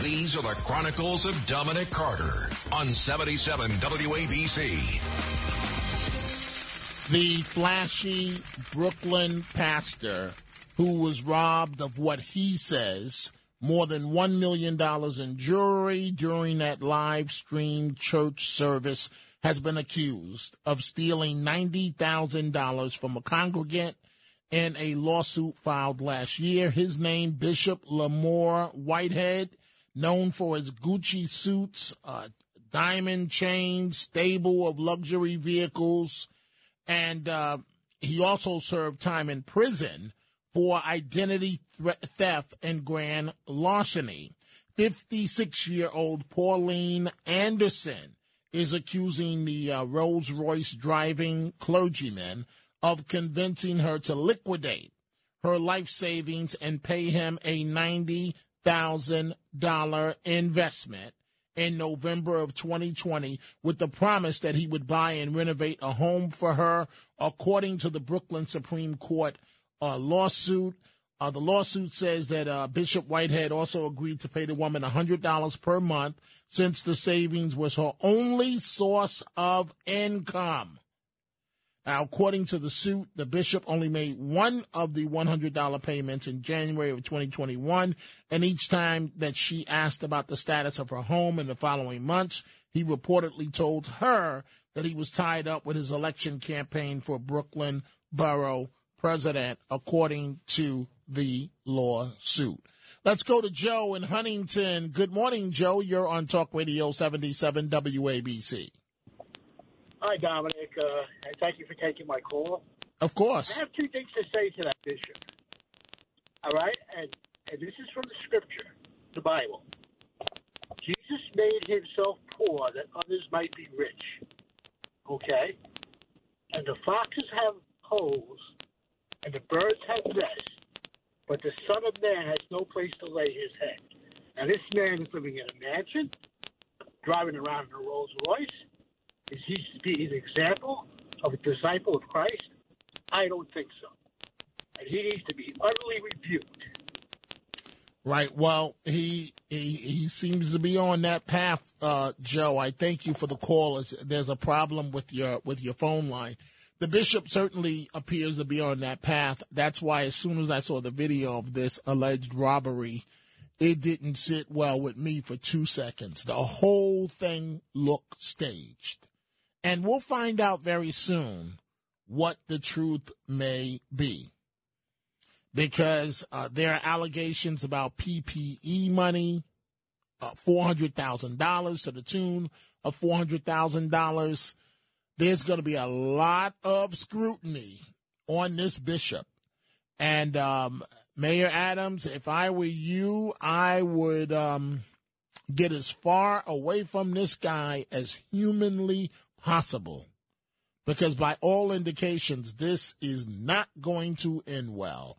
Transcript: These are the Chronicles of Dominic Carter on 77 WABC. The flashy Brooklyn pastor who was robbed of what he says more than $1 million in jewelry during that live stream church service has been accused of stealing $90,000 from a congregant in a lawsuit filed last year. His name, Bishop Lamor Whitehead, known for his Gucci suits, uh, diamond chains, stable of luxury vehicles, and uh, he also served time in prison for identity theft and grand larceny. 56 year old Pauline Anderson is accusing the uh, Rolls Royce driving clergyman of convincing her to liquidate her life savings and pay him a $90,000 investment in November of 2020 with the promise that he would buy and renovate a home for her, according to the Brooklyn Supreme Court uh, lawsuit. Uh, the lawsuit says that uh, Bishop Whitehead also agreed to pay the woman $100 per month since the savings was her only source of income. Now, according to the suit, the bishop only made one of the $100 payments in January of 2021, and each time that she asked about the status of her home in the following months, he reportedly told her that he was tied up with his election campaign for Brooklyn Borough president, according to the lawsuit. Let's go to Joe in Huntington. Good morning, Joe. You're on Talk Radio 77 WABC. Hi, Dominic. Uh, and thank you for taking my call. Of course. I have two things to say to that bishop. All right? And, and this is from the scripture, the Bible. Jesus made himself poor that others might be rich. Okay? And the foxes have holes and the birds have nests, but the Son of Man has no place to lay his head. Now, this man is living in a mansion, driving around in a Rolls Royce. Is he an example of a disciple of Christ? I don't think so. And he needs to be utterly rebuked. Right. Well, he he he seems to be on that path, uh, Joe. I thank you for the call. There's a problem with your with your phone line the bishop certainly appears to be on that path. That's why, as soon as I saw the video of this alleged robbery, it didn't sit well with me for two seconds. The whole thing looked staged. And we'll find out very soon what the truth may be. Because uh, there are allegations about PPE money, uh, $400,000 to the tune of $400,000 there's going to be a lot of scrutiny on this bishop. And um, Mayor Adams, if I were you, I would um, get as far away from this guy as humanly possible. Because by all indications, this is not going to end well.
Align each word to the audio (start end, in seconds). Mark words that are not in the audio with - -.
These 0.00 0.36
are 0.36 0.42
the 0.42 0.60
Chronicles 0.62 1.26
of 1.26 1.46
Dominic 1.46 1.90
Carter 1.90 2.48
on 2.72 2.90
77 2.90 3.70
WABC. 3.72 5.00
The 7.10 7.42
flashy 7.42 8.38
Brooklyn 8.72 9.44
pastor 9.54 10.32
who 10.76 10.94
was 10.94 11.22
robbed 11.22 11.82
of 11.82 11.98
what 11.98 12.20
he 12.20 12.56
says 12.56 13.32
more 13.60 13.86
than 13.86 14.12
$1 14.12 14.38
million 14.38 14.80
in 15.20 15.36
jewelry 15.36 16.10
during 16.10 16.58
that 16.58 16.82
live 16.82 17.30
stream 17.30 17.94
church 17.94 18.48
service 18.48 19.10
has 19.42 19.60
been 19.60 19.76
accused 19.76 20.56
of 20.64 20.82
stealing 20.82 21.42
$90,000 21.42 22.96
from 22.96 23.16
a 23.16 23.20
congregant 23.20 23.96
in 24.50 24.74
a 24.78 24.94
lawsuit 24.94 25.56
filed 25.58 26.00
last 26.00 26.38
year. 26.38 26.70
His 26.70 26.96
name, 26.96 27.32
Bishop 27.32 27.82
Lamor 27.90 28.74
Whitehead, 28.74 29.50
known 29.94 30.30
for 30.30 30.56
his 30.56 30.70
Gucci 30.70 31.28
suits, 31.28 31.94
uh, 32.04 32.28
diamond 32.70 33.30
chains, 33.30 33.98
stable 33.98 34.66
of 34.66 34.78
luxury 34.78 35.36
vehicles, 35.36 36.28
and 36.86 37.28
uh, 37.28 37.58
he 38.00 38.22
also 38.22 38.58
served 38.58 39.00
time 39.00 39.28
in 39.30 39.42
prison 39.42 40.12
for 40.54 40.82
identity 40.86 41.60
theft 42.18 42.54
and 42.62 42.84
grand 42.84 43.32
larceny. 43.46 44.32
56 44.76 45.68
year 45.68 45.90
old 45.92 46.28
Pauline 46.28 47.10
Anderson 47.26 48.16
is 48.52 48.72
accusing 48.72 49.44
the 49.44 49.72
uh, 49.72 49.84
Rolls 49.84 50.30
Royce 50.30 50.72
driving 50.72 51.52
clergyman 51.58 52.46
of 52.82 53.06
convincing 53.06 53.78
her 53.78 53.98
to 54.00 54.14
liquidate 54.14 54.92
her 55.42 55.58
life 55.58 55.88
savings 55.88 56.54
and 56.56 56.82
pay 56.82 57.10
him 57.10 57.38
a 57.44 57.64
$90,000 58.64 60.14
investment 60.24 61.14
in 61.54 61.76
November 61.76 62.36
of 62.36 62.54
2020 62.54 63.38
with 63.62 63.78
the 63.78 63.88
promise 63.88 64.38
that 64.40 64.54
he 64.54 64.66
would 64.66 64.86
buy 64.86 65.12
and 65.12 65.34
renovate 65.34 65.78
a 65.82 65.92
home 65.92 66.30
for 66.30 66.54
her, 66.54 66.88
according 67.18 67.78
to 67.78 67.90
the 67.90 68.00
Brooklyn 68.00 68.46
Supreme 68.46 68.96
Court 68.96 69.36
uh, 69.80 69.96
lawsuit. 69.96 70.74
Uh, 71.20 71.30
the 71.30 71.40
lawsuit 71.40 71.92
says 71.92 72.28
that 72.28 72.48
uh, 72.48 72.66
Bishop 72.66 73.06
Whitehead 73.06 73.52
also 73.52 73.86
agreed 73.86 74.20
to 74.20 74.28
pay 74.28 74.44
the 74.44 74.54
woman 74.54 74.82
$100 74.82 75.60
per 75.60 75.80
month 75.80 76.16
since 76.48 76.82
the 76.82 76.96
savings 76.96 77.54
was 77.54 77.76
her 77.76 77.92
only 78.00 78.58
source 78.58 79.22
of 79.36 79.72
income. 79.86 80.78
Now, 81.84 82.02
according 82.02 82.44
to 82.46 82.58
the 82.58 82.70
suit, 82.70 83.08
the 83.16 83.26
bishop 83.26 83.64
only 83.66 83.88
made 83.88 84.18
one 84.18 84.64
of 84.72 84.94
the 84.94 85.06
$100 85.06 85.82
payments 85.82 86.28
in 86.28 86.42
January 86.42 86.90
of 86.90 87.02
2021, 87.02 87.96
and 88.30 88.44
each 88.44 88.68
time 88.68 89.12
that 89.16 89.36
she 89.36 89.66
asked 89.66 90.04
about 90.04 90.28
the 90.28 90.36
status 90.36 90.78
of 90.78 90.90
her 90.90 91.02
home 91.02 91.40
in 91.40 91.48
the 91.48 91.56
following 91.56 92.04
months, 92.04 92.44
he 92.72 92.84
reportedly 92.84 93.52
told 93.52 93.86
her 93.86 94.44
that 94.74 94.84
he 94.84 94.94
was 94.94 95.10
tied 95.10 95.48
up 95.48 95.66
with 95.66 95.76
his 95.76 95.90
election 95.90 96.38
campaign 96.38 97.00
for 97.00 97.18
Brooklyn 97.18 97.82
Borough 98.12 98.70
president, 98.96 99.58
according 99.68 100.38
to 100.46 100.86
the 101.08 101.50
lawsuit. 101.66 102.60
Let's 103.04 103.24
go 103.24 103.40
to 103.40 103.50
Joe 103.50 103.94
in 103.94 104.04
Huntington. 104.04 104.88
Good 104.88 105.12
morning, 105.12 105.50
Joe. 105.50 105.80
You're 105.80 106.06
on 106.06 106.26
Talk 106.26 106.50
Radio 106.54 106.92
77 106.92 107.68
WABC. 107.68 108.70
Hi, 110.02 110.16
Dominic. 110.16 110.74
Uh, 110.76 111.06
and 111.28 111.36
thank 111.38 111.60
you 111.60 111.66
for 111.66 111.74
taking 111.74 112.08
my 112.08 112.18
call. 112.18 112.64
Of 113.00 113.14
course. 113.14 113.54
I 113.54 113.60
have 113.60 113.72
two 113.72 113.86
things 113.86 114.08
to 114.18 114.24
say 114.34 114.50
to 114.50 114.64
that 114.64 114.74
bishop. 114.84 115.14
All 116.42 116.50
right? 116.50 116.74
And, 116.98 117.06
and 117.52 117.60
this 117.62 117.74
is 117.78 117.86
from 117.94 118.02
the 118.10 118.18
scripture, 118.26 118.74
the 119.14 119.20
Bible. 119.20 119.62
Jesus 120.82 121.22
made 121.36 121.62
himself 121.68 122.18
poor 122.36 122.70
that 122.74 122.90
others 122.98 123.22
might 123.30 123.54
be 123.54 123.68
rich. 123.78 124.02
Okay? 125.08 125.54
And 126.50 126.66
the 126.66 126.74
foxes 126.84 127.30
have 127.38 127.54
holes 127.82 128.40
and 129.24 129.32
the 129.32 129.40
birds 129.48 129.78
have 129.86 130.02
nests, 130.16 130.50
but 131.28 131.40
the 131.42 131.52
Son 131.68 131.78
of 131.86 131.94
Man 132.02 132.26
has 132.26 132.42
no 132.50 132.66
place 132.72 132.90
to 132.98 133.06
lay 133.06 133.30
his 133.30 133.54
head. 133.60 133.78
Now, 134.36 134.46
this 134.50 134.66
man 134.74 135.02
is 135.02 135.08
living 135.14 135.38
in 135.38 135.46
a 135.46 135.56
mansion, 135.62 136.10
driving 137.04 137.36
around 137.36 137.68
in 137.68 137.74
a 137.74 137.86
Rolls 137.86 138.10
Royce. 138.26 138.58
Is 139.32 139.38
he 139.82 140.04
an 140.04 140.12
example 140.12 140.86
of 141.24 141.32
a 141.32 141.36
disciple 141.38 141.96
of 141.96 142.02
Christ? 142.02 142.42
I 143.12 143.28
don't 143.28 143.48
think 143.54 143.68
so. 143.80 143.88
And 144.78 144.88
he 144.88 145.02
needs 145.02 145.24
to 145.24 145.34
be 145.34 145.54
utterly 145.60 145.96
rebuked. 146.02 146.58
Right. 148.04 148.36
Well, 148.36 148.76
he 148.84 149.32
he 149.48 149.74
he 149.74 150.08
seems 150.08 150.52
to 150.52 150.58
be 150.58 150.76
on 150.76 151.02
that 151.02 151.26
path, 151.26 151.72
uh, 151.80 152.12
Joe. 152.20 152.58
I 152.58 152.70
thank 152.70 153.06
you 153.06 153.14
for 153.14 153.26
the 153.26 153.36
call. 153.36 153.82
There's 154.04 154.28
a 154.28 154.36
problem 154.36 154.90
with 154.90 155.12
your 155.12 155.40
with 155.44 155.62
your 155.62 155.74
phone 155.74 156.08
line 156.08 156.36
the 156.82 156.88
bishop 156.88 157.28
certainly 157.28 157.88
appears 157.94 158.38
to 158.38 158.44
be 158.44 158.60
on 158.60 158.80
that 158.80 159.02
path. 159.02 159.40
That's 159.52 159.80
why, 159.80 160.02
as 160.02 160.16
soon 160.16 160.40
as 160.40 160.50
I 160.50 160.58
saw 160.58 160.80
the 160.80 160.90
video 160.90 161.38
of 161.38 161.52
this 161.52 161.78
alleged 161.86 162.34
robbery, 162.34 163.04
it 163.60 163.80
didn't 163.80 164.16
sit 164.16 164.50
well 164.50 164.80
with 164.80 164.96
me 164.96 165.20
for 165.20 165.36
two 165.36 165.64
seconds. 165.64 166.24
The 166.24 166.34
whole 166.34 167.06
thing 167.06 167.60
looked 167.72 168.20
staged. 168.20 169.06
And 169.64 169.84
we'll 169.84 170.00
find 170.00 170.40
out 170.40 170.62
very 170.62 170.90
soon 170.90 171.58
what 172.06 172.36
the 172.48 172.58
truth 172.58 173.12
may 173.28 173.80
be. 173.94 174.32
Because 175.54 176.24
uh, 176.32 176.48
there 176.50 176.74
are 176.74 176.80
allegations 176.82 177.62
about 177.62 177.96
PPE 177.96 178.90
money, 178.90 179.44
uh, 180.20 180.32
$400,000 180.46 181.82
to 181.84 181.90
the 181.90 182.02
tune 182.02 182.50
of 182.82 182.98
$400,000 182.98 184.54
there's 185.18 185.42
going 185.42 185.58
to 185.58 185.62
be 185.62 185.74
a 185.74 185.86
lot 185.86 186.54
of 186.64 186.96
scrutiny 186.96 187.80
on 188.26 188.56
this 188.56 188.78
bishop. 188.78 189.26
And 189.98 190.36
um, 190.36 190.82
Mayor 191.16 191.50
Adams, 191.52 192.06
if 192.06 192.28
I 192.28 192.50
were 192.50 192.64
you, 192.64 193.34
I 193.40 193.82
would 193.82 194.32
um, 194.32 194.80
get 195.54 195.70
as 195.70 195.90
far 195.90 196.42
away 196.46 196.84
from 196.84 197.12
this 197.12 197.36
guy 197.36 197.86
as 197.92 198.20
humanly 198.32 199.10
possible. 199.42 200.08
Because 200.86 201.14
by 201.14 201.36
all 201.40 201.70
indications, 201.70 202.54
this 202.54 202.94
is 203.00 203.26
not 203.26 203.68
going 203.80 204.16
to 204.16 204.42
end 204.46 204.74
well. 204.74 205.18